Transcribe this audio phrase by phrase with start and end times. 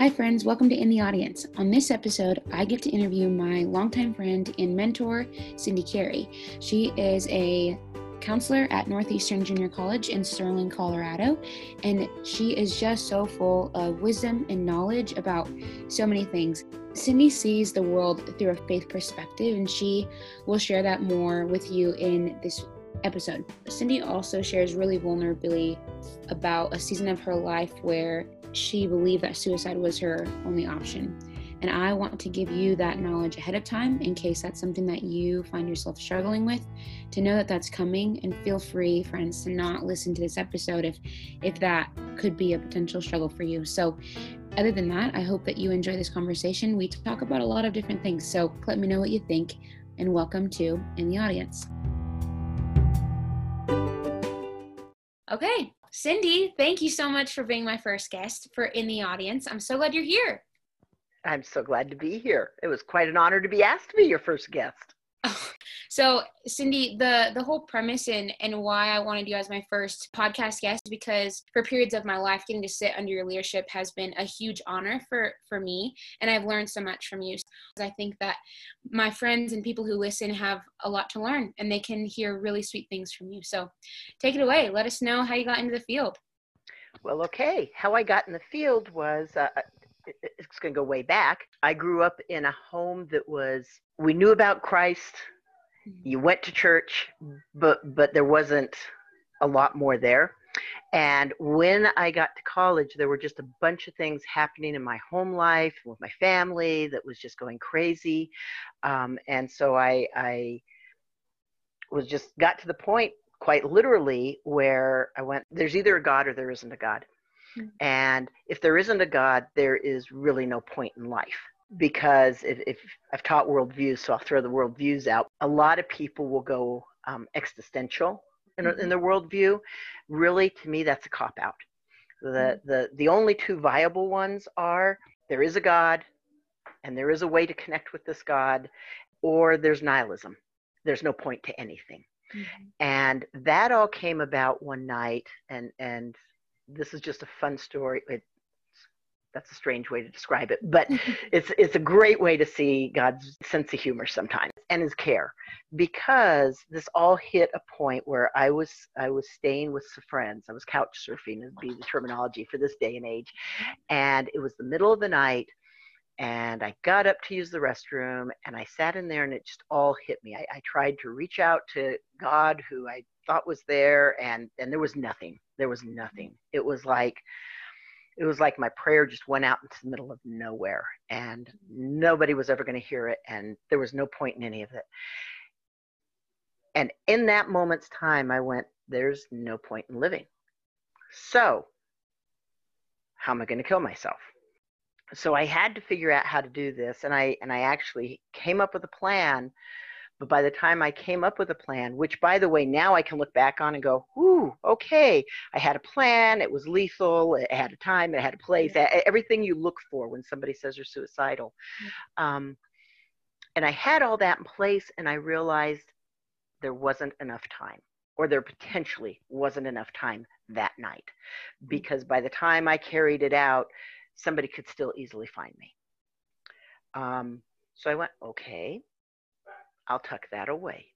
[0.00, 0.46] Hi, friends.
[0.46, 1.44] Welcome to In the Audience.
[1.58, 5.26] On this episode, I get to interview my longtime friend and mentor,
[5.56, 6.26] Cindy Carey.
[6.58, 7.78] She is a
[8.22, 11.38] counselor at Northeastern Junior College in Sterling, Colorado,
[11.84, 15.50] and she is just so full of wisdom and knowledge about
[15.88, 16.64] so many things.
[16.94, 20.08] Cindy sees the world through a faith perspective, and she
[20.46, 22.64] will share that more with you in this
[23.04, 23.44] episode.
[23.68, 25.76] Cindy also shares really vulnerably
[26.30, 31.16] about a season of her life where she believed that suicide was her only option.
[31.62, 34.86] And I want to give you that knowledge ahead of time in case that's something
[34.86, 36.64] that you find yourself struggling with,
[37.10, 38.18] to know that that's coming.
[38.22, 40.98] And feel free, friends, to not listen to this episode if,
[41.42, 43.64] if that could be a potential struggle for you.
[43.64, 43.98] So,
[44.56, 46.76] other than that, I hope that you enjoy this conversation.
[46.76, 48.26] We talk about a lot of different things.
[48.26, 49.54] So, let me know what you think.
[49.98, 51.68] And welcome to In the Audience.
[55.30, 59.48] Okay, Cindy, thank you so much for being my first guest for In the Audience.
[59.50, 60.44] I'm so glad you're here.
[61.24, 62.52] I'm so glad to be here.
[62.62, 64.94] It was quite an honor to be asked to be your first guest.
[65.90, 70.08] So, Cindy, the the whole premise and and why I wanted you as my first
[70.14, 73.68] podcast guest is because for periods of my life, getting to sit under your leadership
[73.70, 77.36] has been a huge honor for for me, and I've learned so much from you.
[77.80, 78.36] I think that
[78.88, 82.38] my friends and people who listen have a lot to learn, and they can hear
[82.38, 83.40] really sweet things from you.
[83.42, 83.68] So,
[84.20, 84.70] take it away.
[84.70, 86.18] Let us know how you got into the field.
[87.02, 87.68] Well, okay.
[87.74, 89.30] How I got in the field was.
[89.36, 89.48] Uh,
[90.22, 91.46] it's going to go way back.
[91.62, 93.66] I grew up in a home that was,
[93.98, 95.14] we knew about Christ,
[96.02, 97.08] you went to church
[97.54, 98.74] but but there wasn't
[99.40, 100.32] a lot more there.
[100.92, 104.82] And when i got to college there were just a bunch of things happening in
[104.82, 108.30] my home life with my family that was just going crazy.
[108.82, 110.60] Um, and so i i
[111.90, 116.28] was just got to the point quite literally where i went there's either a god
[116.28, 117.04] or there isn't a god.
[117.56, 117.68] Mm-hmm.
[117.80, 122.58] and if there isn't a god there is really no point in life because if,
[122.66, 122.78] if,
[123.12, 125.28] I've taught worldviews, so I'll throw the worldviews out.
[125.40, 128.22] A lot of people will go um, existential
[128.58, 128.80] in, mm-hmm.
[128.80, 129.58] in their worldview.
[130.08, 131.54] Really, to me, that's a cop out.
[132.22, 132.68] The, mm-hmm.
[132.68, 134.98] the, the only two viable ones are
[135.28, 136.04] there is a God
[136.84, 138.68] and there is a way to connect with this God,
[139.22, 140.36] or there's nihilism.
[140.84, 142.04] There's no point to anything.
[142.34, 142.64] Mm-hmm.
[142.80, 146.16] And that all came about one night, and, and
[146.68, 148.02] this is just a fun story.
[148.08, 148.22] It,
[149.32, 150.88] that's a strange way to describe it, but
[151.32, 155.32] it's it's a great way to see God's sense of humor sometimes and his care
[155.76, 160.46] because this all hit a point where I was I was staying with some friends.
[160.48, 163.32] I was couch surfing would be the terminology for this day and age.
[163.88, 165.48] And it was the middle of the night
[166.18, 169.46] and I got up to use the restroom and I sat in there and it
[169.46, 170.36] just all hit me.
[170.36, 174.70] I, I tried to reach out to God who I thought was there and and
[174.70, 175.38] there was nothing.
[175.58, 176.34] There was nothing.
[176.52, 177.16] It was like
[178.16, 182.34] it was like my prayer just went out into the middle of nowhere and nobody
[182.34, 184.84] was ever going to hear it and there was no point in any of it.
[186.74, 190.24] And in that moment's time i went there's no point in living.
[191.12, 191.66] So
[193.14, 194.18] how am i going to kill myself?
[195.14, 198.20] So i had to figure out how to do this and i and i actually
[198.32, 199.50] came up with a plan
[200.20, 202.94] but by the time I came up with a plan, which by the way, now
[202.94, 206.68] I can look back on and go, whoo, okay, I had a plan, it was
[206.68, 209.00] lethal, it had a time, it had a place, yeah.
[209.06, 211.54] everything you look for when somebody says you're suicidal.
[211.82, 212.36] Yeah.
[212.36, 212.56] Um,
[213.56, 215.90] and I had all that in place, and I realized
[216.60, 217.80] there wasn't enough time,
[218.18, 221.04] or there potentially wasn't enough time that night,
[221.64, 221.68] mm.
[221.70, 223.68] because by the time I carried it out,
[224.16, 225.74] somebody could still easily find me.
[226.92, 227.40] Um,
[227.74, 228.82] so I went, okay,
[229.90, 230.86] I'll tuck that away.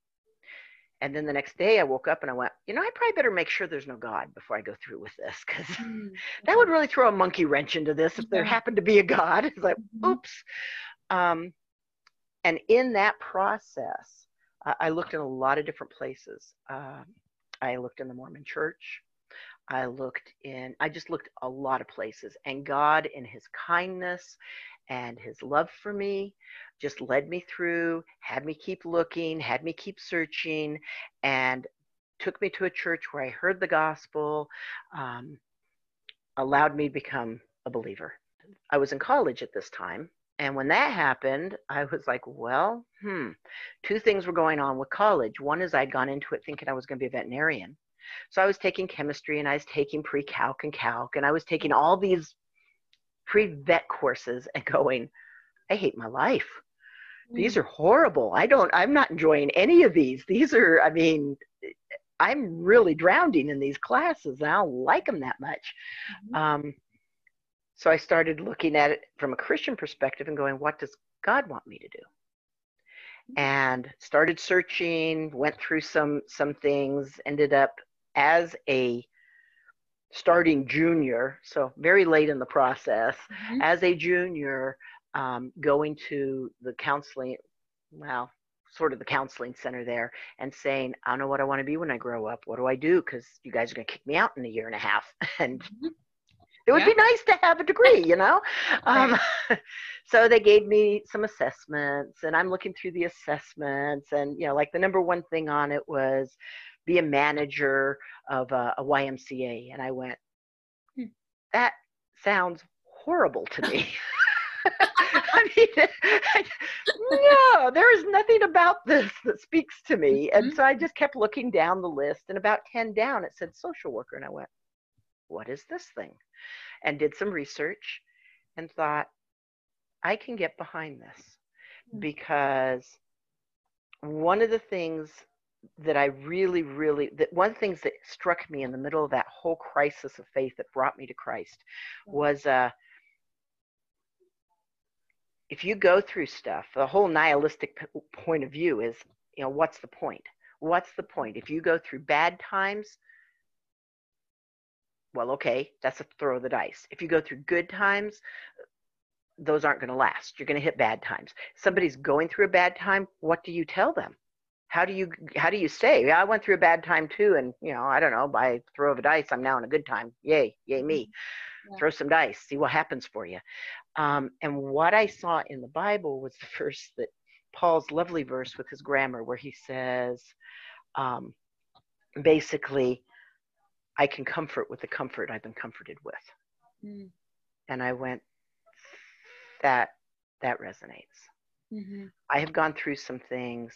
[1.01, 3.13] And then the next day I woke up and I went, you know, I probably
[3.13, 6.07] better make sure there's no God before I go through with this because mm-hmm.
[6.47, 9.03] that would really throw a monkey wrench into this if there happened to be a
[9.03, 9.45] God.
[9.55, 10.13] It's like, mm-hmm.
[10.13, 10.31] oops.
[11.11, 11.53] Um,
[12.45, 14.27] and in that process,
[14.65, 16.55] uh, I looked in a lot of different places.
[16.71, 17.03] Uh,
[17.61, 19.03] I looked in the Mormon church.
[19.69, 22.37] I looked in, I just looked a lot of places.
[22.47, 24.37] And God, in His kindness
[24.89, 26.35] and His love for me,
[26.81, 30.79] just led me through, had me keep looking, had me keep searching,
[31.23, 31.67] and
[32.19, 34.49] took me to a church where I heard the gospel,
[34.97, 35.39] um,
[36.37, 38.13] allowed me to become a believer.
[38.71, 40.11] I was in college at this time.
[40.41, 43.31] And when that happened, I was like, well, hmm,
[43.85, 45.39] two things were going on with college.
[45.41, 47.77] One is I'd gone into it thinking I was going to be a veterinarian.
[48.31, 51.33] So I was taking chemistry and I was taking pre calc and calc, and I
[51.33, 52.35] was taking all these
[53.27, 55.09] pre vet courses and going,
[55.71, 56.49] I hate my life
[57.33, 57.59] these mm.
[57.59, 58.33] are horrible.
[58.35, 60.25] I don't, I'm not enjoying any of these.
[60.27, 61.37] These are, I mean,
[62.21, 64.41] I'm really drowning in these classes.
[64.41, 65.75] and I don't like them that much.
[66.27, 66.35] Mm-hmm.
[66.35, 66.75] Um,
[67.77, 70.95] so I started looking at it from a Christian perspective and going, what does
[71.25, 72.05] God want me to do?
[73.37, 77.75] And started searching, went through some some things, ended up
[78.15, 79.05] as a
[80.15, 83.61] starting junior, so very late in the process, mm-hmm.
[83.63, 84.77] as a junior,
[85.15, 87.37] um, going to the counseling,
[87.91, 88.31] well,
[88.71, 91.65] sort of the counseling center there and saying, I don't know what I want to
[91.65, 92.41] be when I grow up.
[92.47, 93.03] What do I do?
[93.03, 95.05] Because you guys are going to kick me out in a year and a half.
[95.41, 95.89] And mm-hmm.
[96.67, 96.87] it would yeah.
[96.87, 98.41] be nice to have a degree, you know?
[98.85, 99.19] Um,
[100.07, 104.09] so they gave me some assessments and I'm looking through the assessments.
[104.13, 106.37] And, you know, like the number one thing on it was
[106.87, 107.99] be a manager
[108.31, 109.73] of a, a YMCA.
[109.73, 110.19] And I went,
[110.97, 111.05] hmm.
[111.53, 111.73] that
[112.23, 113.89] sounds horrible to me.
[114.81, 115.69] I mean,
[117.11, 120.31] no, there is nothing about this that speaks to me.
[120.31, 120.57] And mm-hmm.
[120.57, 123.93] so I just kept looking down the list, and about 10 down, it said social
[123.93, 124.17] worker.
[124.17, 124.49] And I went,
[125.29, 126.13] what is this thing?
[126.85, 128.01] And did some research
[128.57, 129.07] and thought,
[130.03, 131.25] I can get behind this
[131.89, 132.01] mm-hmm.
[132.01, 132.87] because
[134.03, 135.11] one of the things
[135.79, 139.05] that I really, really, that one of the things that struck me in the middle
[139.05, 141.59] of that whole crisis of faith that brought me to Christ
[142.07, 142.71] was uh,
[145.51, 148.97] if you go through stuff, the whole nihilistic p- point of view is,
[149.37, 150.25] you know, what's the point?
[150.61, 151.37] What's the point?
[151.37, 152.99] If you go through bad times,
[155.15, 156.87] well, okay, that's a throw of the dice.
[156.91, 158.21] If you go through good times,
[159.39, 160.39] those aren't going to last.
[160.39, 161.33] You're going to hit bad times.
[161.57, 163.07] Somebody's going through a bad time.
[163.21, 164.17] What do you tell them?
[164.75, 166.11] How do you how do you say?
[166.11, 168.27] I went through a bad time too, and you know, I don't know.
[168.27, 170.13] By throw of a dice, I'm now in a good time.
[170.25, 171.11] Yay, yay me!
[171.71, 171.79] Yeah.
[171.79, 173.39] Throw some dice, see what happens for you.
[173.95, 177.07] Um, and what I saw in the Bible was the first that
[177.55, 180.21] Paul's lovely verse with his grammar, where he says,
[180.97, 181.33] um,
[182.21, 183.05] basically,
[183.97, 186.15] I can comfort with the comfort I've been comforted with.
[186.85, 187.11] Mm.
[187.69, 188.23] And I went,
[189.63, 189.91] that
[190.43, 191.21] that resonates.
[191.73, 192.07] Mm-hmm.
[192.29, 193.73] I have gone through some things.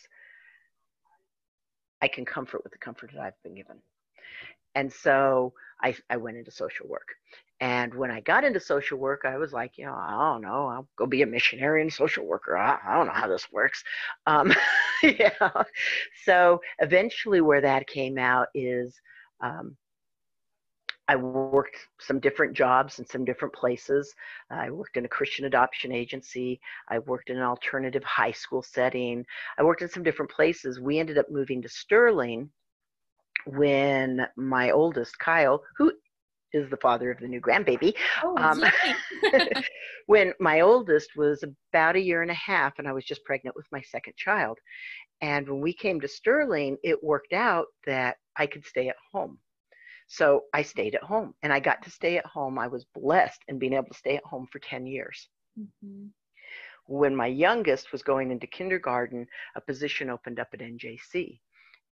[2.02, 3.78] I can comfort with the comfort that I've been given.
[4.74, 5.52] And so
[5.82, 7.08] I, I went into social work.
[7.60, 10.68] And when I got into social work, I was like, you know, I don't know,
[10.68, 12.56] I'll go be a missionary and social worker.
[12.56, 13.82] I, I don't know how this works.
[14.26, 14.52] Um,
[15.02, 15.64] yeah.
[16.24, 19.00] So eventually, where that came out is
[19.40, 19.76] um,
[21.08, 24.14] I worked some different jobs in some different places.
[24.50, 26.60] I worked in a Christian adoption agency.
[26.88, 29.24] I worked in an alternative high school setting.
[29.58, 30.80] I worked in some different places.
[30.80, 32.50] We ended up moving to Sterling
[33.46, 35.92] when my oldest, Kyle, who
[36.52, 37.94] is the father of the new grandbaby.
[38.22, 38.62] Oh, um,
[40.06, 43.56] when my oldest was about a year and a half, and I was just pregnant
[43.56, 44.58] with my second child.
[45.20, 49.38] And when we came to Sterling, it worked out that I could stay at home.
[50.08, 52.58] So I stayed at home and I got to stay at home.
[52.58, 55.28] I was blessed in being able to stay at home for 10 years.
[55.58, 56.06] Mm-hmm.
[56.86, 61.38] When my youngest was going into kindergarten, a position opened up at NJC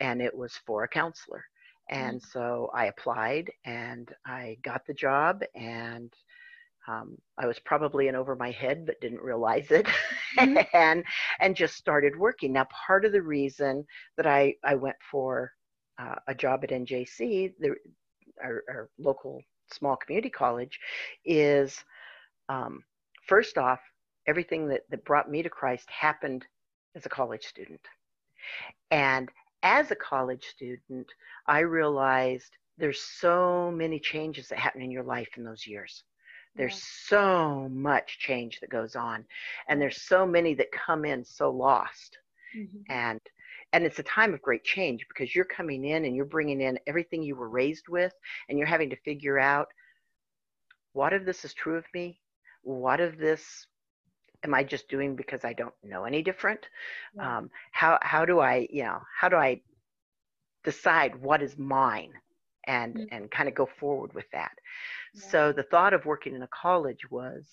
[0.00, 1.44] and it was for a counselor.
[1.90, 2.30] And mm-hmm.
[2.30, 6.10] so I applied and I got the job and
[6.88, 9.86] um, I was probably in over my head but didn't realize it
[10.38, 10.56] mm-hmm.
[10.72, 11.04] and
[11.40, 12.54] and just started working.
[12.54, 13.84] Now part of the reason
[14.16, 15.52] that I, I went for
[15.98, 17.74] uh, a job at NJC, the,
[18.42, 19.42] our, our, local
[19.72, 20.78] small community college,
[21.24, 21.84] is
[22.48, 22.82] um,
[23.26, 23.80] first off,
[24.26, 26.44] everything that, that brought me to Christ happened
[26.94, 27.80] as a college student.
[28.90, 29.30] And
[29.62, 31.08] as a college student,
[31.46, 36.02] I realized there's so many changes that happen in your life in those years.
[36.56, 39.24] There's so much change that goes on,
[39.68, 42.18] and there's so many that come in so lost.
[42.56, 42.90] Mm-hmm.
[42.90, 43.20] And
[43.76, 46.78] and it's a time of great change because you're coming in and you're bringing in
[46.86, 48.14] everything you were raised with,
[48.48, 49.68] and you're having to figure out
[50.94, 52.18] what if this is true of me?
[52.62, 53.66] What if this
[54.44, 56.66] am I just doing because I don't know any different?
[57.14, 57.36] Yeah.
[57.36, 59.60] Um, how how do I you know how do I
[60.64, 62.14] decide what is mine
[62.66, 63.14] and mm-hmm.
[63.14, 64.52] and kind of go forward with that?
[65.14, 65.28] Yeah.
[65.28, 67.44] So the thought of working in a college was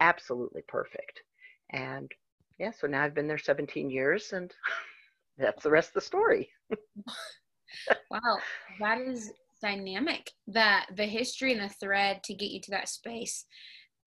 [0.00, 1.20] absolutely perfect,
[1.68, 2.10] and
[2.58, 4.50] yeah, so now I've been there 17 years, and
[5.38, 6.50] that's the rest of the story.
[8.10, 8.38] wow,
[8.80, 10.30] that is dynamic.
[10.46, 13.44] That the history and the thread to get you to that space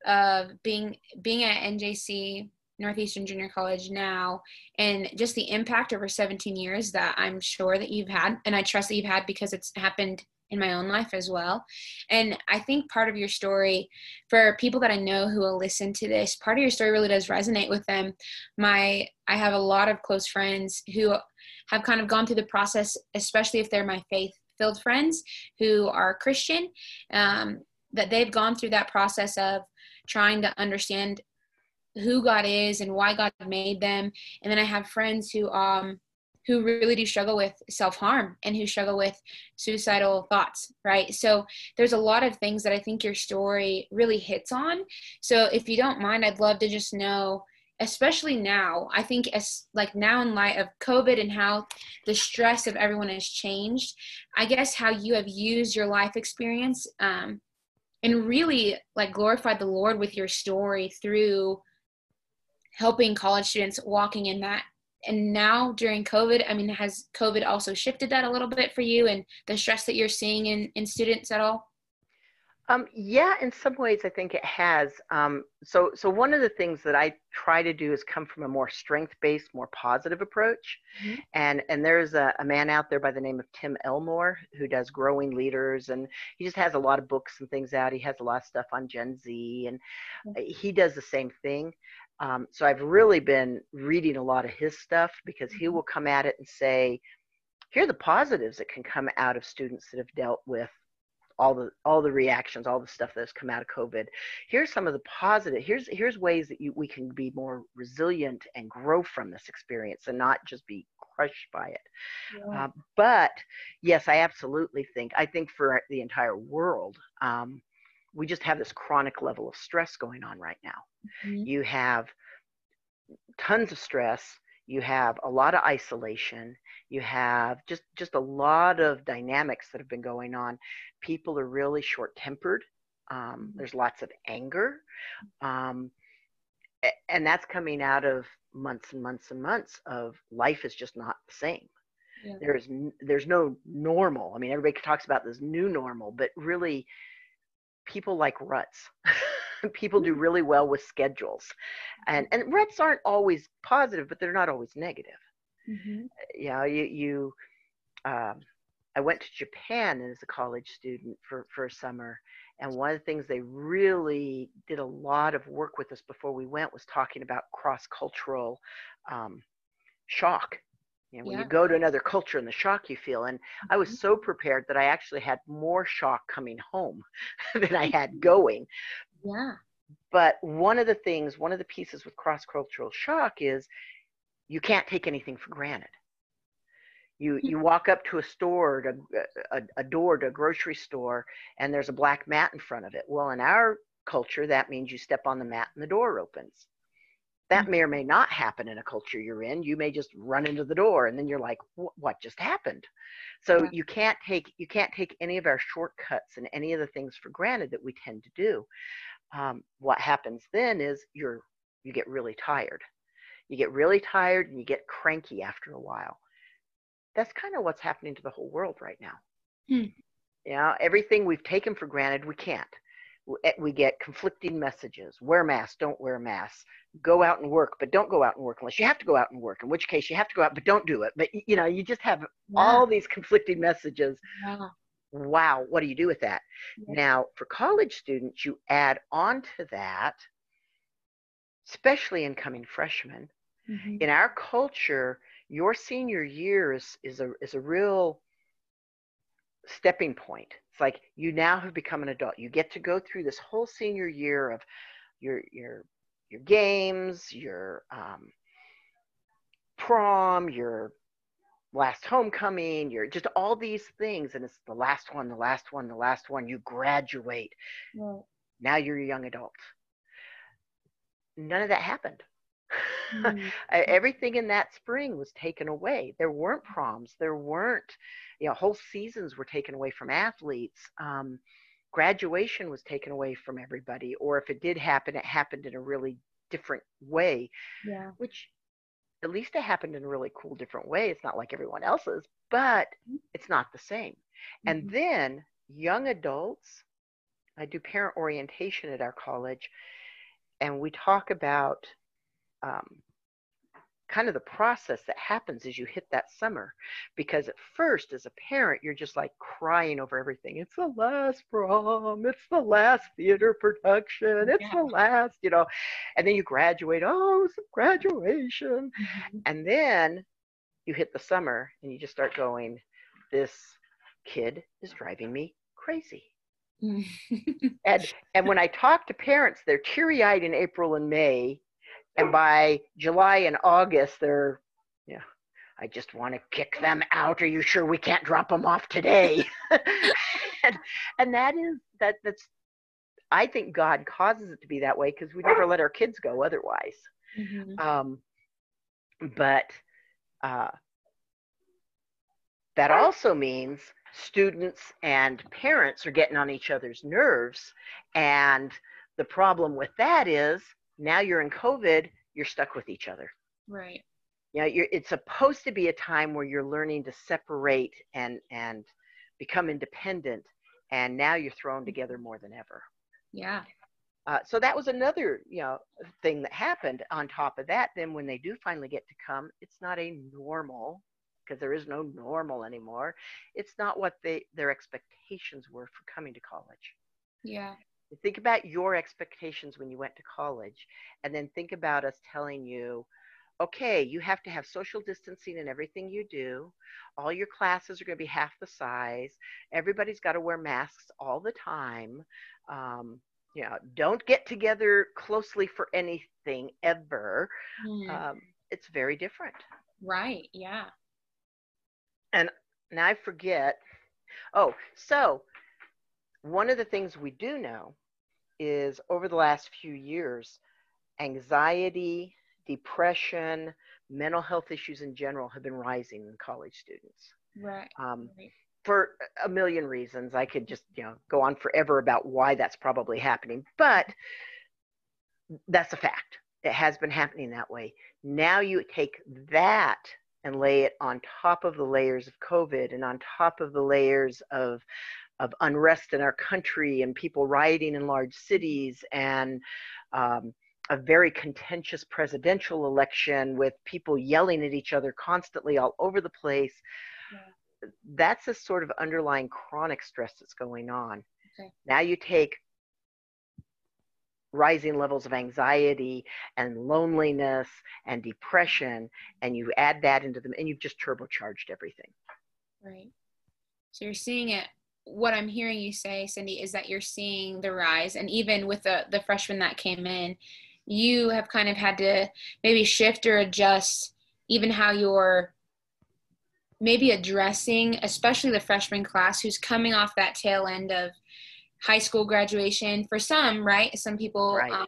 [0.05, 4.41] of being being at NJC Northeastern Junior College now
[4.79, 8.63] and just the impact over 17 years that I'm sure that you've had and I
[8.63, 11.65] trust that you've had because it's happened in my own life as well.
[12.09, 13.89] And I think part of your story
[14.29, 17.07] for people that I know who will listen to this, part of your story really
[17.07, 18.13] does resonate with them.
[18.57, 21.15] My I have a lot of close friends who
[21.69, 25.23] have kind of gone through the process, especially if they're my faith filled friends
[25.57, 26.69] who are Christian.
[27.11, 27.61] Um,
[27.93, 29.61] that they've gone through that process of
[30.07, 31.21] trying to understand
[31.95, 34.11] who God is and why God made them.
[34.41, 35.99] And then I have friends who um
[36.47, 39.19] who really do struggle with self-harm and who struggle with
[39.55, 41.13] suicidal thoughts, right?
[41.13, 41.45] So
[41.77, 44.81] there's a lot of things that I think your story really hits on.
[45.21, 47.43] So if you don't mind, I'd love to just know
[47.81, 51.65] especially now i think as like now in light of covid and how
[52.05, 53.95] the stress of everyone has changed
[54.37, 57.41] i guess how you have used your life experience um,
[58.03, 61.59] and really like glorified the lord with your story through
[62.77, 64.63] helping college students walking in that
[65.05, 68.81] and now during covid i mean has covid also shifted that a little bit for
[68.81, 71.71] you and the stress that you're seeing in in students at all
[72.71, 74.93] um, yeah, in some ways, I think it has.
[75.09, 78.43] Um, so, so one of the things that I try to do is come from
[78.43, 80.79] a more strength-based, more positive approach.
[81.03, 81.19] Mm-hmm.
[81.33, 84.69] And and there's a, a, man out there by the name of Tim Elmore who
[84.69, 87.91] does growing leaders, and he just has a lot of books and things out.
[87.91, 89.77] He has a lot of stuff on Gen Z, and
[90.25, 90.41] mm-hmm.
[90.49, 91.73] he does the same thing.
[92.21, 95.75] Um, so I've really been reading a lot of his stuff because he mm-hmm.
[95.75, 97.01] will come at it and say,
[97.71, 100.69] here are the positives that can come out of students that have dealt with
[101.39, 104.05] all the all the reactions, all the stuff that has come out of COVID.
[104.47, 105.63] Here's some of the positive.
[105.63, 110.03] Here's here's ways that you, we can be more resilient and grow from this experience,
[110.07, 110.85] and not just be
[111.15, 111.81] crushed by it.
[112.37, 112.65] Yeah.
[112.65, 113.31] Uh, but
[113.81, 115.13] yes, I absolutely think.
[115.17, 117.61] I think for the entire world, um,
[118.13, 120.77] we just have this chronic level of stress going on right now.
[121.25, 121.45] Mm-hmm.
[121.45, 122.07] You have
[123.37, 124.23] tons of stress.
[124.67, 126.55] You have a lot of isolation
[126.91, 130.59] you have just just a lot of dynamics that have been going on
[131.01, 132.63] people are really short tempered
[133.09, 133.45] um, mm-hmm.
[133.55, 134.75] there's lots of anger
[135.41, 135.89] um,
[137.09, 141.15] and that's coming out of months and months and months of life is just not
[141.27, 141.67] the same
[142.25, 142.33] yeah.
[142.41, 142.67] there's
[142.99, 146.85] there's no normal i mean everybody talks about this new normal but really
[147.87, 148.89] people like ruts
[149.73, 151.45] people do really well with schedules
[152.07, 155.13] and and ruts aren't always positive but they're not always negative
[155.69, 156.05] Mm-hmm.
[156.35, 157.33] You know, you, you
[158.05, 158.39] um,
[158.95, 162.19] I went to Japan as a college student for, for a summer.
[162.59, 166.31] And one of the things they really did a lot of work with us before
[166.31, 168.59] we went was talking about cross cultural
[169.11, 169.41] um,
[170.07, 170.57] shock.
[171.11, 171.43] You know, when yeah.
[171.43, 173.25] you go to another culture and the shock you feel.
[173.25, 173.73] And mm-hmm.
[173.73, 173.95] I was mm-hmm.
[173.95, 177.01] so prepared that I actually had more shock coming home
[177.53, 178.67] than I had going.
[179.23, 179.53] Yeah.
[180.11, 183.67] But one of the things, one of the pieces with cross cultural shock is
[184.47, 185.89] you can't take anything for granted.
[187.19, 187.47] You hmm.
[187.47, 188.93] you walk up to a store to
[189.51, 191.25] a, a door to a grocery store
[191.59, 193.05] and there's a black mat in front of it.
[193.07, 196.67] Well, in our culture, that means you step on the mat and the door opens.
[197.49, 197.71] That hmm.
[197.71, 199.63] may or may not happen in a culture you're in.
[199.63, 202.85] You may just run into the door and then you're like, what just happened?
[203.43, 206.87] So you can't take you can't take any of our shortcuts and any of the
[206.87, 208.65] things for granted that we tend to do.
[209.37, 211.41] Um, what happens then is you're
[211.83, 212.81] you get really tired
[213.51, 216.17] you get really tired and you get cranky after a while.
[217.15, 219.11] That's kind of what's happening to the whole world right now.
[219.67, 219.89] Hmm.
[220.45, 222.65] You know, everything we've taken for granted, we can't.
[223.43, 226.63] Eh, we get conflicting messages wear masks, don't wear masks,
[227.03, 229.17] go out and work, but don't go out and work unless you have to go
[229.17, 231.11] out and work, in which case you have to go out, but don't do it.
[231.17, 232.23] But, you know, you just have
[232.55, 234.17] all these conflicting messages.
[235.11, 236.41] Wow, what do you do with that?
[236.87, 236.93] Yeah.
[236.95, 240.15] Now, for college students, you add on to that,
[241.67, 243.29] especially incoming freshmen,
[243.69, 243.97] Mm-hmm.
[244.01, 248.19] In our culture, your senior year is, is a is a real
[249.67, 250.51] stepping point.
[250.71, 252.37] It's like you now have become an adult.
[252.37, 254.61] You get to go through this whole senior year of
[255.19, 255.85] your your
[256.29, 258.31] your games, your um,
[259.77, 260.91] prom, your
[261.73, 265.87] last homecoming, you're just all these things, and it's the last one, the last one,
[265.87, 266.47] the last one.
[266.47, 267.53] You graduate.
[268.59, 269.53] Now you're a young adult.
[271.37, 272.21] None of that happened.
[273.15, 273.47] Mm-hmm.
[273.71, 276.13] Everything in that spring was taken away.
[276.17, 277.15] There weren't proms.
[277.19, 277.97] There weren't,
[278.39, 280.79] you know, whole seasons were taken away from athletes.
[280.99, 281.39] Um,
[281.91, 284.15] graduation was taken away from everybody.
[284.15, 286.17] Or if it did happen, it happened in a really
[286.49, 287.49] different way.
[287.87, 288.11] Yeah.
[288.17, 288.49] Which
[289.23, 291.09] at least it happened in a really cool, different way.
[291.09, 293.17] It's not like everyone else's, but mm-hmm.
[293.33, 294.13] it's not the same.
[294.13, 294.69] Mm-hmm.
[294.69, 296.83] And then young adults,
[297.57, 299.69] I do parent orientation at our college,
[300.59, 301.85] and we talk about
[302.63, 302.85] um,
[304.11, 306.73] kind of the process that happens as you hit that summer
[307.15, 311.43] because at first as a parent you're just like crying over everything it's the last
[311.49, 314.75] prom it's the last theater production it's yeah.
[314.75, 315.65] the last you know
[316.17, 319.37] and then you graduate oh it's graduation mm-hmm.
[319.45, 320.23] and then
[320.85, 322.77] you hit the summer and you just start going
[323.31, 323.53] this
[324.25, 326.23] kid is driving me crazy
[327.85, 331.59] and and when I talk to parents, they're teary eyed in April and May,
[332.17, 334.59] and by July and August, they're
[335.07, 335.21] yeah.
[335.79, 337.41] I just want to kick them out.
[337.41, 339.45] Are you sure we can't drop them off today?
[339.71, 339.81] and,
[341.19, 342.47] and that is that that's
[343.31, 346.19] I think God causes it to be that way because we never let our kids
[346.19, 346.97] go otherwise.
[347.39, 347.79] Mm-hmm.
[347.79, 348.19] Um,
[349.37, 349.71] but
[350.43, 350.69] uh,
[352.75, 353.79] that also means
[354.13, 357.73] students and parents are getting on each other's nerves.
[358.15, 358.71] And
[359.17, 360.61] the problem with that is
[361.01, 363.29] now you're in COVID, you're stuck with each other.
[363.67, 364.01] Right.
[364.53, 368.39] Yeah, you know, it's supposed to be a time where you're learning to separate and
[368.51, 368.83] and
[369.39, 370.43] become independent,
[370.91, 372.83] and now you're thrown together more than ever.
[373.33, 373.63] Yeah.
[374.27, 375.79] Uh, so that was another, you know,
[376.21, 377.01] thing that happened.
[377.11, 380.19] On top of that, then when they do finally get to come, it's not a
[380.31, 381.01] normal
[381.43, 383.15] because there is no normal anymore.
[383.55, 386.95] It's not what they their expectations were for coming to college.
[387.43, 387.73] Yeah.
[388.21, 390.87] Think about your expectations when you went to college,
[391.23, 393.05] and then think about us telling you,
[393.61, 396.71] okay, you have to have social distancing in everything you do.
[397.17, 399.31] All your classes are going to be half the size.
[399.73, 402.23] Everybody's got to wear masks all the time.
[402.69, 403.19] Um,
[403.55, 407.49] you know, don't get together closely for anything ever.
[407.85, 408.09] Mm.
[408.09, 408.41] Um,
[408.71, 409.55] it's very different.
[410.01, 410.49] Right.
[410.53, 410.89] Yeah
[412.33, 412.49] and
[412.91, 413.77] now I forget.
[414.53, 415.41] Oh, so
[416.41, 417.95] one of the things we do know
[418.61, 420.59] is over the last few years,
[421.19, 422.35] anxiety,
[422.67, 423.73] depression,
[424.09, 427.33] mental health issues in general have been rising in college students.
[427.59, 427.89] Right.
[427.99, 428.51] Um, right.
[428.83, 429.09] For
[429.43, 433.19] a million reasons, I could just you know go on forever about why that's probably
[433.19, 434.05] happening, but
[435.67, 436.37] that's a fact.
[436.63, 437.93] It has been happening that way.
[438.23, 439.17] Now you take
[439.51, 439.99] that
[440.43, 443.81] and lay it on top of the layers of COVID and on top of the
[443.81, 444.81] layers of
[445.41, 449.59] of unrest in our country and people rioting in large cities and
[450.13, 450.53] um,
[450.91, 456.29] a very contentious presidential election with people yelling at each other constantly all over the
[456.29, 456.73] place.
[457.33, 457.89] Yeah.
[458.15, 461.23] That's a sort of underlying chronic stress that's going on.
[461.59, 461.71] Okay.
[461.87, 462.55] Now you take
[464.53, 466.23] rising levels of anxiety
[466.57, 467.67] and loneliness
[468.05, 469.09] and depression
[469.41, 472.11] and you add that into them and you've just turbocharged everything
[472.83, 473.07] right
[473.91, 474.67] so you're seeing it
[475.05, 478.81] what i'm hearing you say cindy is that you're seeing the rise and even with
[478.83, 480.35] the the freshmen that came in
[480.85, 482.27] you have kind of had to
[482.63, 484.13] maybe shift or adjust
[484.49, 485.53] even how you're
[486.79, 491.11] maybe addressing especially the freshman class who's coming off that tail end of
[491.81, 494.71] high school graduation for some right some people right.
[494.71, 494.87] Um,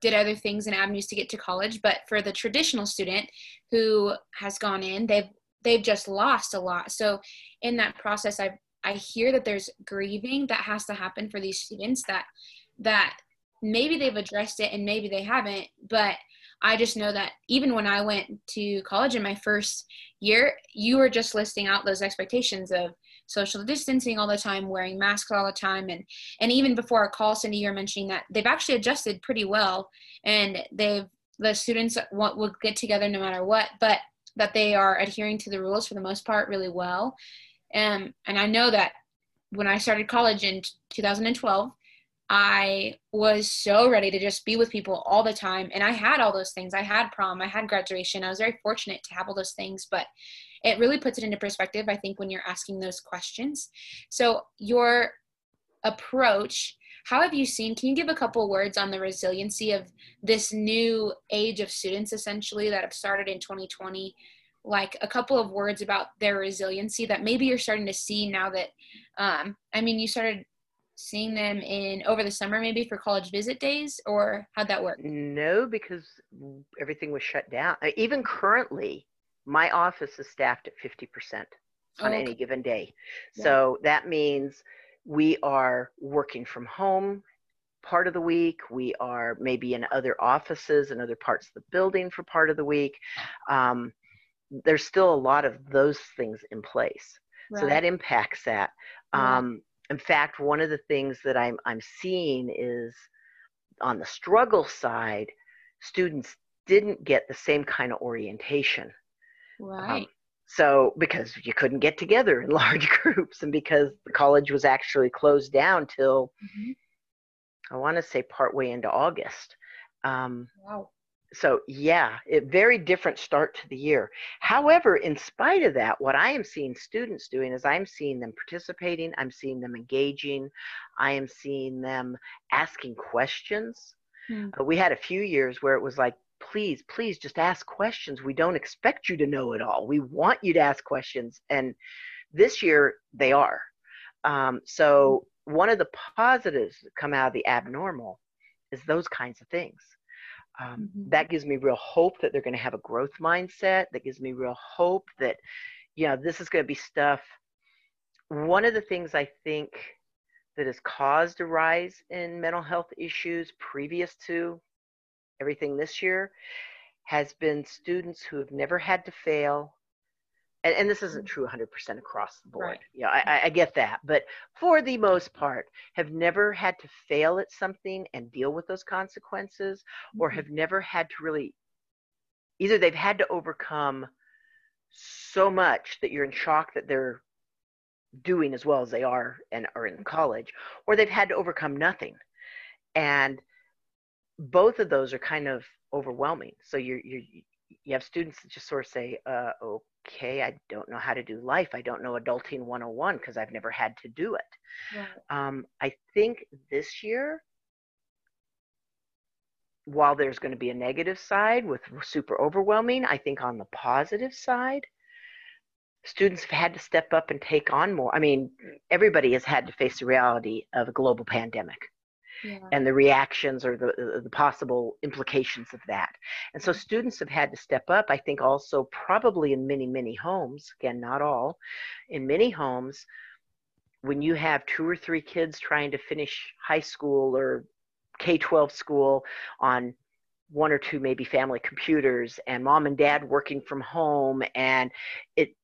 [0.00, 3.28] did other things and avenues to get to college but for the traditional student
[3.70, 5.28] who has gone in they've
[5.64, 7.20] they've just lost a lot so
[7.62, 8.50] in that process i
[8.84, 12.24] i hear that there's grieving that has to happen for these students that
[12.78, 13.16] that
[13.62, 16.14] maybe they've addressed it and maybe they haven't but
[16.62, 19.86] i just know that even when i went to college in my first
[20.20, 22.92] year you were just listing out those expectations of
[23.28, 26.02] social distancing all the time, wearing masks all the time, and
[26.40, 29.88] and even before our call, Cindy, you're mentioning that they've actually adjusted pretty well,
[30.24, 31.04] and they've
[31.38, 33.98] the students want, will get together no matter what, but
[34.34, 37.14] that they are adhering to the rules for the most part really well.
[37.74, 38.92] Um, and I know that
[39.50, 41.70] when I started college in 2012,
[42.30, 45.70] I was so ready to just be with people all the time.
[45.72, 46.74] And I had all those things.
[46.74, 48.22] I had prom, I had graduation.
[48.22, 49.86] I was very fortunate to have all those things.
[49.90, 50.06] But
[50.62, 53.70] it really puts it into perspective, I think, when you're asking those questions.
[54.10, 55.12] So, your
[55.84, 56.76] approach,
[57.06, 57.74] how have you seen?
[57.74, 59.90] Can you give a couple words on the resiliency of
[60.22, 64.14] this new age of students, essentially, that have started in 2020?
[64.68, 68.50] Like a couple of words about their resiliency that maybe you're starting to see now
[68.50, 68.68] that,
[69.16, 70.44] um, I mean, you started
[70.96, 74.98] seeing them in over the summer maybe for college visit days or how'd that work
[75.04, 76.04] no because
[76.80, 79.06] everything was shut down even currently
[79.48, 81.44] my office is staffed at 50%
[82.00, 82.20] on okay.
[82.20, 82.94] any given day.
[83.34, 83.44] Yeah.
[83.44, 84.62] So that means
[85.04, 87.22] we are working from home
[87.82, 88.60] part of the week.
[88.70, 92.56] We are maybe in other offices and other parts of the building for part of
[92.56, 92.98] the week.
[93.48, 93.92] Um,
[94.50, 97.18] there's still a lot of those things in place.
[97.50, 97.60] Right.
[97.60, 98.70] So that impacts that.
[99.12, 102.94] Um, in fact, one of the things that I'm, I'm seeing is
[103.80, 105.28] on the struggle side,
[105.80, 108.92] students didn't get the same kind of orientation
[109.62, 110.02] um, right.
[110.02, 110.06] Um,
[110.46, 115.10] so because you couldn't get together in large groups and because the college was actually
[115.10, 116.72] closed down till mm-hmm.
[117.70, 119.56] I want to say partway into August.
[120.04, 120.88] Um, wow.
[121.34, 124.10] So yeah it very different start to the year.
[124.40, 128.32] However in spite of that what i am seeing students doing is i'm seeing them
[128.32, 130.48] participating i'm seeing them engaging
[130.98, 132.16] i am seeing them
[132.52, 133.94] asking questions.
[134.30, 134.52] Mm.
[134.60, 138.22] uh, we had a few years where it was like please please just ask questions.
[138.22, 139.86] We don't expect you to know it all.
[139.86, 141.40] We want you to ask questions.
[141.50, 141.74] And
[142.32, 143.60] this year they are.
[144.24, 148.20] Um, so one of the positives that come out of the abnormal
[148.70, 149.80] is those kinds of things
[150.60, 151.10] um, mm-hmm.
[151.10, 154.20] that gives me real hope that they're going to have a growth mindset that gives
[154.20, 155.36] me real hope that
[155.96, 157.20] you know this is going to be stuff
[158.28, 159.70] one of the things i think
[160.56, 164.60] that has caused a rise in mental health issues previous to
[165.40, 166.32] everything this year
[167.04, 169.74] has been students who have never had to fail
[170.64, 172.66] and, and this isn't true 100% across the board.
[172.66, 172.80] Right.
[172.94, 174.00] Yeah, I, I get that.
[174.04, 174.24] But
[174.58, 178.82] for the most part, have never had to fail at something and deal with those
[178.82, 180.22] consequences, mm-hmm.
[180.22, 181.54] or have never had to really,
[182.58, 184.06] either they've had to overcome
[184.90, 187.22] so much that you're in shock that they're
[188.24, 190.52] doing as well as they are and are in college,
[190.86, 192.14] or they've had to overcome nothing.
[192.94, 193.40] And
[194.38, 196.52] both of those are kind of overwhelming.
[196.62, 197.22] So you're, you're,
[197.84, 199.50] you have students that just sort of say, uh,
[200.06, 201.68] okay, I don't know how to do life.
[201.74, 204.98] I don't know adulting 101 because I've never had to do it.
[204.98, 205.46] Right.
[205.48, 207.42] Um, I think this year,
[209.84, 213.66] while there's going to be a negative side with super overwhelming, I think on the
[213.72, 214.82] positive side,
[216.04, 218.14] students have had to step up and take on more.
[218.14, 218.50] I mean,
[218.90, 221.78] everybody has had to face the reality of a global pandemic
[222.44, 222.58] yeah.
[222.72, 226.10] and the reactions or the, uh, the possible implications of that.
[226.54, 230.14] And so students have had to step up, I think also probably in many, many
[230.14, 231.58] homes, again, not all,
[232.08, 233.04] in many homes,
[234.02, 237.64] when you have two or three kids trying to finish high school or
[238.18, 239.24] K 12 school
[239.60, 239.94] on
[240.50, 244.90] one or two maybe family computers and mom and dad working from home and
[245.36, 245.54] it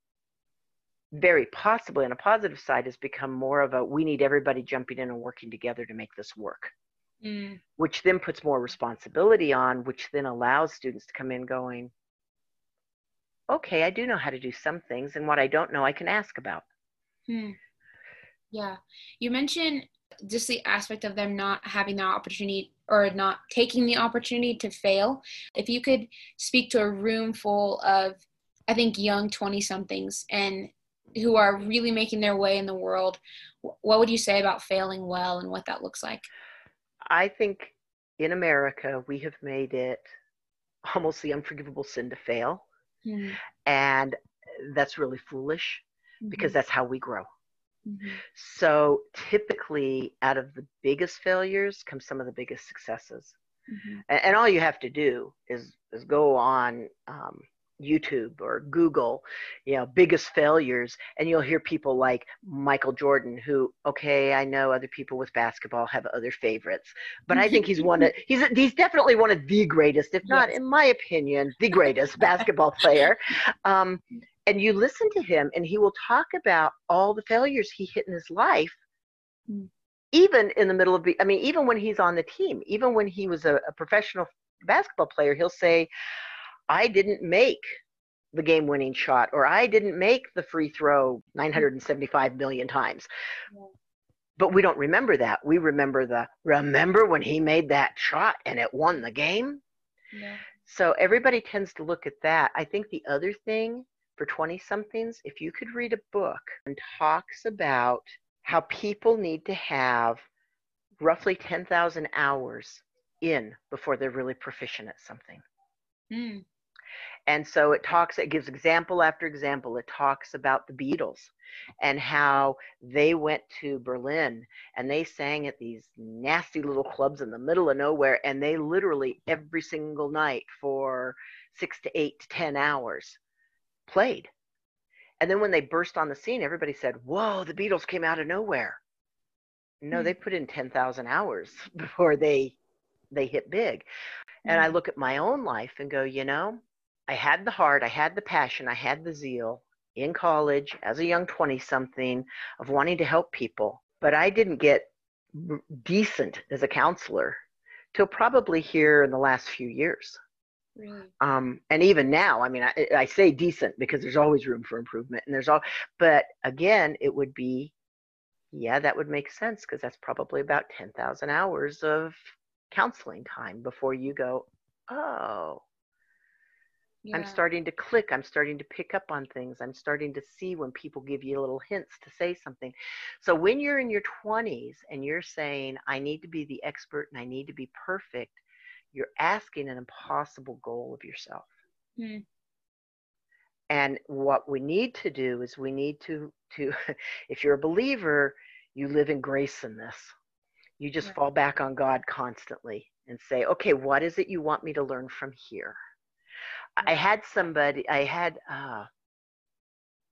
[1.14, 4.98] very possibly on a positive side has become more of a we need everybody jumping
[4.98, 6.70] in and working together to make this work
[7.24, 7.58] mm.
[7.76, 11.88] which then puts more responsibility on which then allows students to come in going
[13.48, 15.92] okay i do know how to do some things and what i don't know i
[15.92, 16.64] can ask about
[17.28, 17.50] hmm.
[18.50, 18.76] yeah
[19.20, 19.84] you mentioned
[20.26, 24.70] just the aspect of them not having the opportunity or not taking the opportunity to
[24.70, 25.22] fail
[25.54, 28.14] if you could speak to a room full of
[28.66, 30.68] i think young 20 somethings and
[31.16, 33.18] who are really making their way in the world
[33.80, 36.22] what would you say about failing well and what that looks like
[37.08, 37.58] i think
[38.18, 40.00] in america we have made it
[40.94, 42.64] almost the unforgivable sin to fail
[43.06, 43.30] mm-hmm.
[43.66, 44.14] and
[44.74, 45.82] that's really foolish
[46.22, 46.28] mm-hmm.
[46.28, 47.22] because that's how we grow
[47.88, 48.08] mm-hmm.
[48.58, 49.00] so
[49.30, 53.32] typically out of the biggest failures come some of the biggest successes
[53.70, 54.00] mm-hmm.
[54.08, 57.40] and, and, all you have to do is is go on um,
[57.82, 59.22] YouTube or Google,
[59.64, 64.72] you know, biggest failures, and you'll hear people like Michael Jordan, who, okay, I know
[64.72, 66.88] other people with basketball have other favorites,
[67.26, 70.48] but I think he's one of he's he's definitely one of the greatest, if not,
[70.48, 70.58] yes.
[70.58, 73.16] in my opinion, the greatest basketball player.
[73.64, 74.00] Um,
[74.46, 78.06] and you listen to him, and he will talk about all the failures he hit
[78.06, 78.72] in his life.
[79.50, 79.68] Mm.
[80.12, 82.94] Even in the middle of the, I mean, even when he's on the team, even
[82.94, 84.26] when he was a, a professional
[84.64, 85.88] basketball player, he'll say,
[86.68, 87.62] I didn't make
[88.32, 93.06] the game winning shot or I didn't make the free throw 975 million times.
[93.54, 93.66] Yeah.
[94.36, 95.38] But we don't remember that.
[95.44, 99.60] We remember the remember when he made that shot and it won the game.
[100.12, 100.36] Yeah.
[100.66, 102.50] So everybody tends to look at that.
[102.56, 103.84] I think the other thing
[104.16, 108.02] for 20 somethings, if you could read a book and talks about
[108.42, 110.18] how people need to have
[111.00, 112.82] roughly 10,000 hours
[113.20, 115.40] in before they're really proficient at something.
[116.12, 116.44] Mm.
[117.26, 119.76] And so it talks, it gives example after example.
[119.76, 121.20] It talks about the Beatles
[121.80, 124.44] and how they went to Berlin
[124.76, 128.20] and they sang at these nasty little clubs in the middle of nowhere.
[128.26, 131.14] And they literally every single night for
[131.56, 133.18] six to eight to 10 hours
[133.86, 134.28] played.
[135.20, 138.18] And then when they burst on the scene, everybody said, Whoa, the Beatles came out
[138.18, 138.76] of nowhere.
[139.80, 140.04] No, mm-hmm.
[140.04, 142.54] they put in 10,000 hours before they
[143.10, 143.84] they hit big.
[144.44, 144.74] And I hmm.
[144.74, 146.58] look at my own life and go, you know,
[147.08, 149.62] I had the heart, I had the passion, I had the zeal
[149.96, 152.24] in college as a young 20 something
[152.58, 154.84] of wanting to help people, but I didn't get
[155.84, 157.36] decent as a counselor
[157.94, 160.18] till probably here in the last few years.
[160.76, 161.02] Really?
[161.20, 164.78] Um, and even now, I mean, I, I say decent because there's always room for
[164.78, 165.60] improvement, and there's all.
[166.00, 167.72] But again, it would be,
[168.50, 172.12] yeah, that would make sense because that's probably about ten thousand hours of
[172.72, 174.46] counseling time before you go,
[174.90, 175.62] oh,
[177.04, 177.14] Yeah.
[177.14, 178.08] I'm starting to click.
[178.12, 179.58] I'm starting to pick up on things.
[179.60, 182.72] I'm starting to see when people give you little hints to say something.
[183.20, 187.08] So when you're in your 20s and you're saying, I need to be the expert
[187.12, 188.32] and I need to be perfect,
[188.92, 191.44] you're asking an impossible goal of yourself.
[191.96, 192.18] Hmm.
[193.70, 196.72] And what we need to do is we need to, to
[197.28, 198.34] if you're a believer,
[198.74, 199.96] you live in grace in this.
[200.78, 201.14] You just Right.
[201.14, 204.82] fall back on God constantly and say, okay, what is it you want me to
[204.82, 205.76] learn from here?
[206.76, 208.84] I had somebody, I had, uh,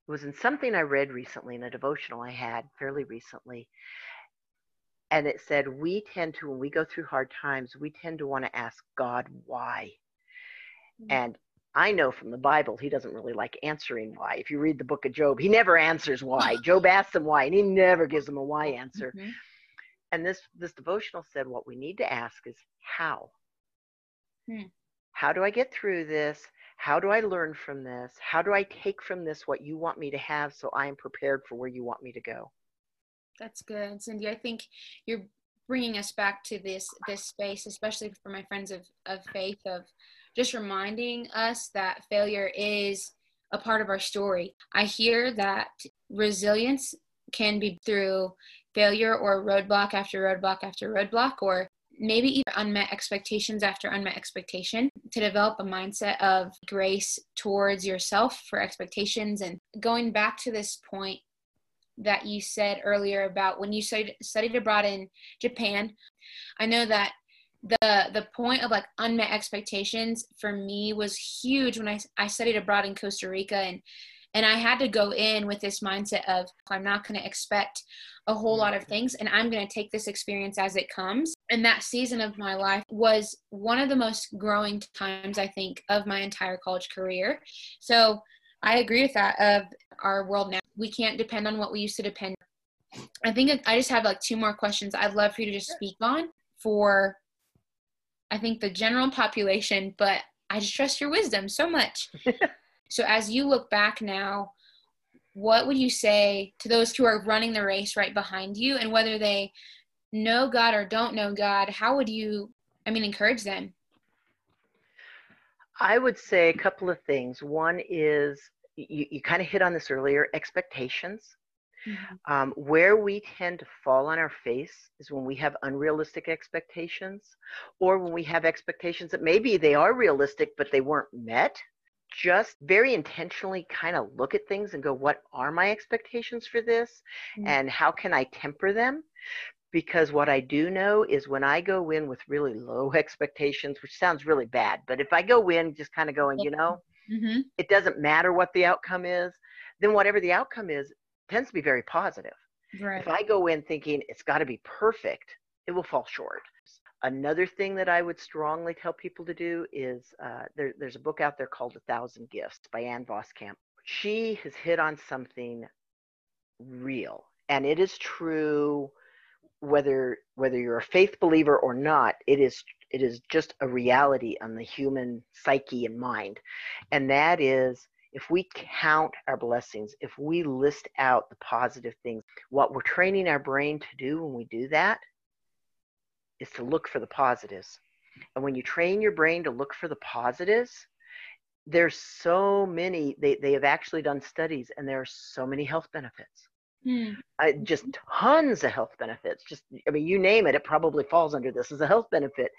[0.07, 3.69] it was in something I read recently in a devotional I had fairly recently.
[5.11, 8.27] And it said, we tend to, when we go through hard times, we tend to
[8.27, 9.91] want to ask God why.
[11.03, 11.07] Mm.
[11.11, 11.39] And
[11.75, 14.37] I know from the Bible, he doesn't really like answering why.
[14.39, 16.57] If you read the book of Job, he never answers why.
[16.63, 19.13] Job asks him why, and he never gives him a why answer.
[19.17, 19.33] Mhm.
[20.13, 23.31] And this, this devotional said, what we need to ask is how?
[24.51, 24.65] Hmm.
[25.13, 26.43] How do I get through this?
[26.77, 28.13] How do I learn from this?
[28.21, 30.97] How do I take from this what you want me to have so I am
[30.97, 32.51] prepared for where you want me to go?
[33.39, 34.29] That's good, Cindy.
[34.29, 34.65] I think
[35.07, 35.23] you're
[35.69, 39.83] bringing us back to this this space, especially for my friends of of faith, of
[40.37, 43.13] just reminding us that failure is
[43.53, 44.55] a part of our story.
[44.75, 45.69] I hear that
[46.11, 46.95] resilience
[47.33, 48.33] can be through
[48.75, 51.71] failure or roadblock after roadblock after roadblock, or
[52.03, 58.43] maybe even unmet expectations after unmet expectation to develop a mindset of grace towards yourself
[58.51, 61.21] for expectations and going back to this point
[61.97, 65.09] that you said earlier about when you studied, studied abroad in
[65.41, 65.95] Japan.
[66.59, 67.13] I know that
[67.63, 72.57] the the point of like unmet expectations for me was huge when I, I studied
[72.57, 73.81] abroad in Costa Rica and
[74.35, 77.83] and I had to go in with this mindset of I'm not going to expect
[78.27, 81.35] a whole lot of things and I'm going to take this experience as it comes.
[81.51, 85.83] And that season of my life was one of the most growing times I think
[85.89, 87.41] of my entire college career.
[87.81, 88.21] So
[88.63, 89.65] I agree with that of
[90.03, 90.61] our world now.
[90.77, 92.37] We can't depend on what we used to depend.
[93.25, 95.73] I think I just have like two more questions I'd love for you to just
[95.73, 96.29] speak on
[96.63, 97.17] for
[98.31, 102.09] I think the general population, but I just trust your wisdom so much.
[102.93, 104.53] so as you look back now,
[105.33, 108.93] what would you say to those who are running the race right behind you and
[108.93, 109.51] whether they
[110.13, 112.53] know God or don't know God, how would you
[112.87, 113.73] I mean encourage them?
[115.81, 117.43] I would say a couple of things.
[117.43, 118.39] One is
[118.77, 121.37] you, you kind of hit on this earlier expectations.
[122.29, 127.25] Um, where we tend to fall on our face is when we have unrealistic expectations
[127.81, 131.61] or when we have expectations that maybe they are realistic but they weren't met.
[132.17, 136.61] Just very intentionally kind of look at things and go, what are my expectations for
[136.61, 137.03] this?
[137.39, 137.47] Mm.
[137.47, 139.03] And how can I temper them?
[139.73, 143.97] Because what I do know is when I go in with really low expectations, which
[143.99, 146.79] sounds really bad, but if I go in just kind of going, you know,
[147.11, 147.41] Mm-hmm.
[147.59, 149.33] it doesn't matter what the outcome is,
[149.81, 150.93] then whatever the outcome is
[151.29, 152.33] tends to be very positive.
[152.81, 153.01] Right.
[153.01, 156.43] If I go in thinking it's got to be perfect, it will fall short.
[157.05, 161.01] Another thing that I would strongly tell people to do is uh, there, there's a
[161.01, 163.55] book out there called A Thousand Gifts by Ann Voskamp.
[163.85, 165.67] She has hit on something
[166.61, 168.89] real, and it is true
[169.59, 172.15] whether whether you're a faith believer or not.
[172.29, 176.39] It is it is just a reality on the human psyche and mind,
[176.93, 182.23] and that is if we count our blessings, if we list out the positive things,
[182.51, 185.01] what we're training our brain to do when we do that
[186.43, 187.81] is to look for the positives.
[188.35, 190.73] And when you train your brain to look for the positives,
[191.67, 195.89] there's so many, they, they have actually done studies, and there are so many health
[195.93, 196.49] benefits.
[196.85, 197.13] Hmm.
[197.39, 197.85] Uh, just
[198.21, 199.45] tons of health benefits.
[199.49, 202.51] Just, I mean, you name it, it probably falls under this as a health benefit.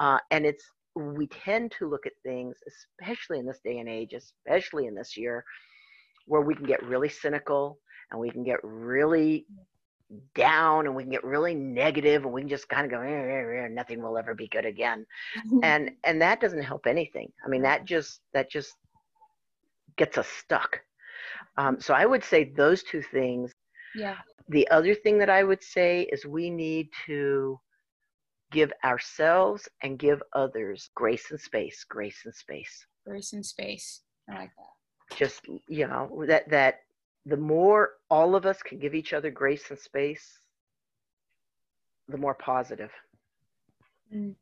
[0.00, 0.64] Uh, and it's,
[0.96, 5.16] we tend to look at things, especially in this day and age, especially in this
[5.16, 5.44] year,
[6.26, 7.78] where we can get really cynical
[8.10, 9.46] and we can get really
[10.34, 13.08] down and we can get really negative and we can just kind of go, "Eh,
[13.08, 15.06] eh, eh, nothing will ever be good again.
[15.62, 17.32] And and that doesn't help anything.
[17.44, 18.74] I mean, that just that just
[19.96, 20.80] gets us stuck.
[21.56, 23.52] Um, so I would say those two things.
[23.94, 24.16] yeah.
[24.48, 27.60] The other thing that I would say is we need to
[28.50, 32.86] give ourselves and give others grace and space, grace and space.
[33.06, 34.00] Grace and space.
[34.30, 35.16] I like that.
[35.16, 36.80] Just you know that that
[37.26, 40.38] the more all of us can give each other grace and space,
[42.08, 42.90] the more positive.
[44.14, 44.34] Mm.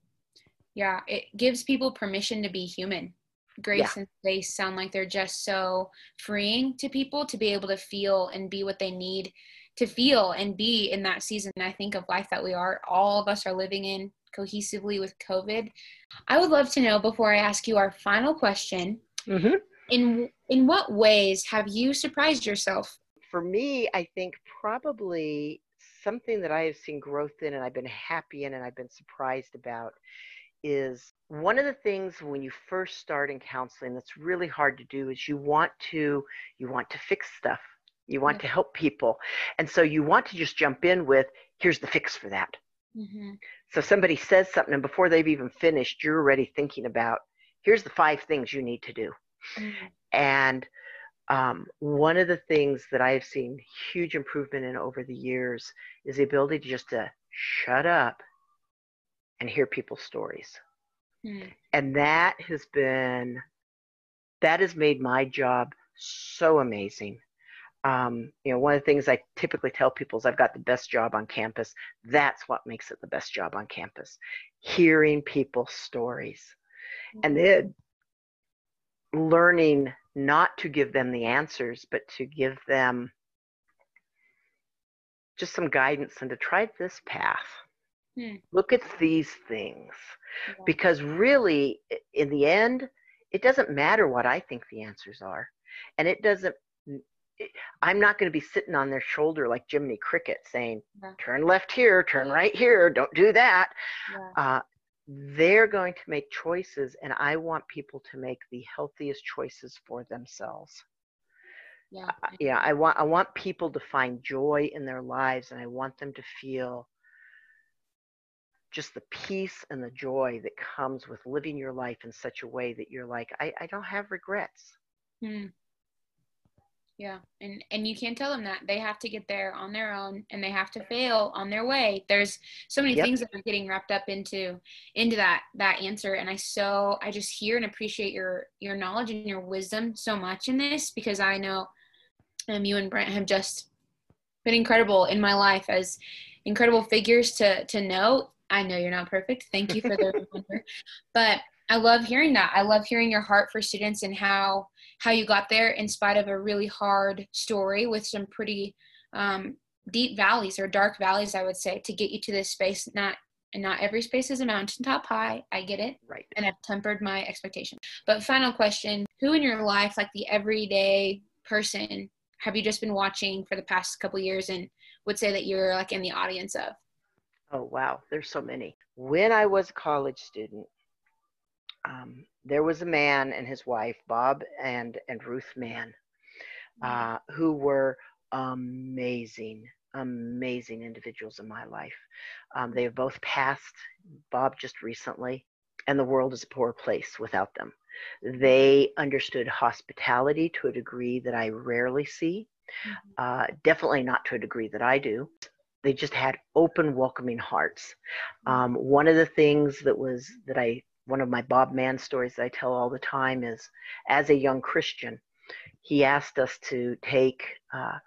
[0.75, 3.15] Yeah, it gives people permission to be human.
[3.63, 7.77] Grace and space sound like they're just so freeing to people to be able to
[7.77, 9.33] feel and be what they need
[9.77, 13.21] to feel and be in that season i think of life that we are all
[13.21, 15.71] of us are living in cohesively with covid
[16.29, 19.55] i would love to know before i ask you our final question mm-hmm.
[19.91, 22.97] in in what ways have you surprised yourself?
[23.31, 25.61] For me i think probably
[26.03, 28.89] something that i have seen growth in and i've been happy in and i've been
[28.89, 29.93] surprised about
[30.63, 34.85] is one of the things when you first start in counseling that's really hard to
[34.85, 36.25] do is you want to
[36.59, 37.61] you want to fix stuff.
[38.09, 39.17] You want to help people.
[39.59, 41.27] And so you want to just jump in with
[41.59, 42.51] here's the fix for that.
[42.97, 43.33] Mm-hmm.
[43.75, 47.19] so somebody says something and before they've even finished you're already thinking about
[47.61, 49.13] here's the five things you need to do.
[49.59, 49.87] Mm-hmm.
[50.17, 50.67] And
[51.29, 53.59] um, one of the things that i have seen
[53.93, 55.73] huge improvement in over the years
[56.05, 58.23] is the ability to just to shut up
[59.41, 60.51] and hear people's stories.
[61.25, 61.53] Mm.
[61.73, 63.43] And that has been,
[64.41, 67.19] that has made my job so amazing.
[67.85, 70.61] Um, you know, one of the things I typically tell people is I've got the
[70.61, 71.73] best job on campus.
[72.05, 74.19] That's what makes it the best job on campus.
[74.61, 76.43] Hearing people's stories.
[77.17, 77.21] Mm-hmm.
[77.25, 77.75] And then
[79.13, 83.13] learning not to give them the answers, but to give them
[85.39, 87.47] just some guidance and to try this path.
[88.19, 88.37] Hmm.
[88.51, 89.93] Look at these things.
[90.65, 91.81] Because really,
[92.15, 92.89] in the end,
[93.31, 95.47] it doesn't matter what I think the answers are.
[95.99, 96.55] And it doesn't,
[97.83, 101.13] I'm not going to be sitting on their shoulder like Jiminy Cricket saying, yeah.
[101.23, 103.69] turn left here, turn right here, don't do that.
[104.13, 104.43] Yeah.
[104.43, 104.61] Uh,
[105.07, 110.05] they're going to make choices, and I want people to make the healthiest choices for
[110.05, 110.85] themselves.
[111.91, 112.11] Yeah.
[112.23, 115.67] Uh, yeah, I want I want people to find joy in their lives, and I
[115.67, 116.89] want them to feel
[118.73, 122.47] just the peace and the joy that comes with living your life in such a
[122.49, 124.77] way that you're like, I, I don't have regrets.
[125.23, 125.47] Hmm.
[126.99, 129.93] Yeah, and and you can't tell them that they have to get there on their
[129.93, 132.07] own, and they have to fail on their way.
[132.09, 133.05] There's so many yep.
[133.05, 134.59] things that are getting wrapped up into
[134.95, 139.11] into that that answer, and I so I just hear and appreciate your your knowledge
[139.11, 141.67] and your wisdom so much in this because I know
[142.49, 143.69] um, you and Brent have just
[144.47, 145.99] been incredible in my life as
[146.47, 149.47] incredible figures to to know I know you're not perfect.
[149.53, 150.65] Thank you for the reminder.
[151.13, 152.53] But I love hearing that.
[152.55, 156.17] I love hearing your heart for students and how how you got there in spite
[156.17, 158.75] of a really hard story with some pretty
[159.13, 159.57] um,
[159.93, 162.89] deep valleys or dark valleys, I would say, to get you to this space.
[162.95, 163.17] Not
[163.55, 165.43] and not every space is a mountaintop high.
[165.53, 165.97] I get it.
[166.07, 166.27] Right.
[166.37, 167.79] And I've tempered my expectation.
[168.07, 172.95] But final question: Who in your life, like the everyday person, have you just been
[172.95, 174.69] watching for the past couple years and
[175.07, 176.73] would say that you're like in the audience of?
[177.51, 178.01] Oh, wow.
[178.11, 178.77] There's so many.
[178.97, 180.67] When I was a college student,
[181.85, 185.93] um, there was a man and his wife, Bob and, and Ruth Mann,
[186.83, 187.15] mm-hmm.
[187.15, 187.99] uh, who were
[188.33, 191.97] amazing, amazing individuals in my life.
[192.55, 193.75] Um, they have both passed,
[194.31, 195.45] Bob just recently,
[195.89, 197.73] and the world is a poor place without them.
[198.23, 202.47] They understood hospitality to a degree that I rarely see.
[202.87, 202.99] Mm-hmm.
[203.17, 205.29] Uh, definitely not to a degree that I do
[205.83, 207.95] they just had open welcoming hearts
[208.45, 208.53] mm.
[208.53, 212.35] um, one of the things that was that i one of my bob mann stories
[212.35, 213.69] that i tell all the time is
[214.09, 215.19] as a young christian
[215.83, 217.99] he asked us to take uh,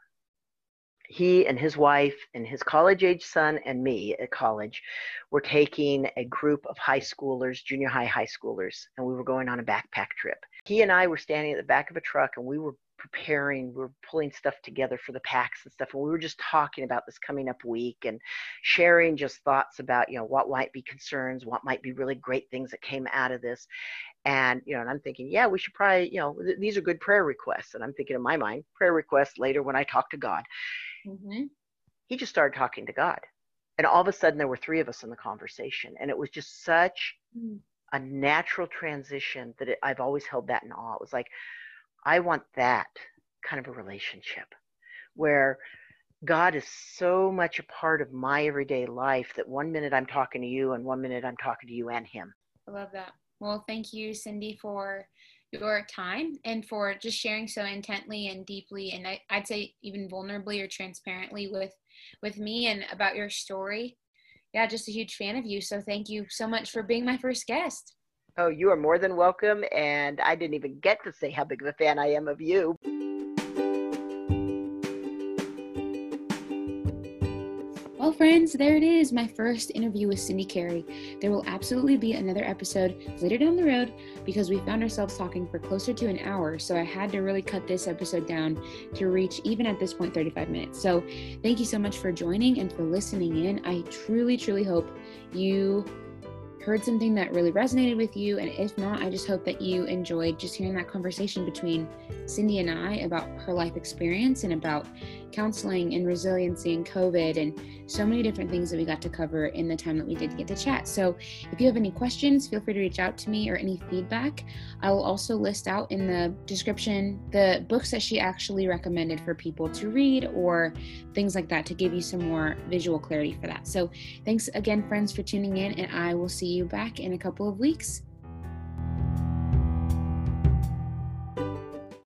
[1.09, 4.81] he and his wife and his college age son and me at college
[5.31, 9.49] were taking a group of high schoolers junior high high schoolers and we were going
[9.49, 10.37] on a backpack trip.
[10.65, 13.73] He and i were standing at the back of a truck and we were preparing,
[13.73, 15.89] we are pulling stuff together for the packs and stuff.
[15.93, 18.19] And we were just talking about this coming up week and
[18.61, 22.49] sharing just thoughts about, you know, what might be concerns, what might be really great
[22.51, 23.65] things that came out of this.
[24.25, 26.81] And, you know, and I'm thinking, yeah, we should probably, you know, th- these are
[26.81, 27.73] good prayer requests.
[27.73, 30.43] And I'm thinking in my mind, prayer requests later when I talk to God.
[31.07, 31.43] Mm-hmm.
[32.07, 33.19] He just started talking to God.
[33.77, 35.93] And all of a sudden, there were three of us in the conversation.
[35.99, 37.59] And it was just such mm.
[37.93, 40.95] a natural transition that it, I've always held that in awe.
[40.95, 41.27] It was like,
[42.05, 42.87] I want that
[43.47, 44.45] kind of a relationship
[45.15, 45.57] where
[46.25, 50.41] God is so much a part of my everyday life that one minute I'm talking
[50.41, 52.33] to you and one minute I'm talking to you and Him.
[52.67, 53.13] I love that.
[53.39, 55.07] Well, thank you, Cindy, for
[55.51, 60.09] your time and for just sharing so intently and deeply and I, would say even
[60.09, 61.73] vulnerably or transparently with
[62.21, 63.97] with me and about your story.
[64.53, 65.61] Yeah, just a huge fan of you.
[65.61, 67.95] So thank you so much for being my first guest.
[68.37, 69.63] Oh, you are more than welcome.
[69.71, 72.39] And I didn't even get to say how big of a fan I am of
[72.41, 72.77] you.
[77.97, 81.17] Well, friends, there it is, my first interview with Cindy Carey.
[81.21, 83.93] There will absolutely be another episode later down the road
[84.25, 87.41] because we found ourselves talking for closer to an hour, so I had to really
[87.41, 88.59] cut this episode down
[88.95, 90.81] to reach, even at this point, 35 minutes.
[90.81, 91.03] So
[91.43, 93.63] thank you so much for joining and for listening in.
[93.65, 94.89] I truly, truly hope
[95.33, 95.85] you
[96.63, 98.37] heard something that really resonated with you.
[98.39, 101.87] And if not, I just hope that you enjoyed just hearing that conversation between
[102.25, 104.85] Cindy and I about her life experience and about
[105.31, 109.47] counseling and resiliency and COVID and so many different things that we got to cover
[109.47, 110.87] in the time that we did get to chat.
[110.87, 111.15] So
[111.51, 114.43] if you have any questions, feel free to reach out to me or any feedback.
[114.81, 119.33] I will also list out in the description the books that she actually recommended for
[119.33, 120.73] people to read or
[121.13, 123.67] things like that to give you some more visual clarity for that.
[123.67, 123.89] So
[124.25, 127.47] thanks again, friends, for tuning in, and I will see you back in a couple
[127.47, 128.01] of weeks.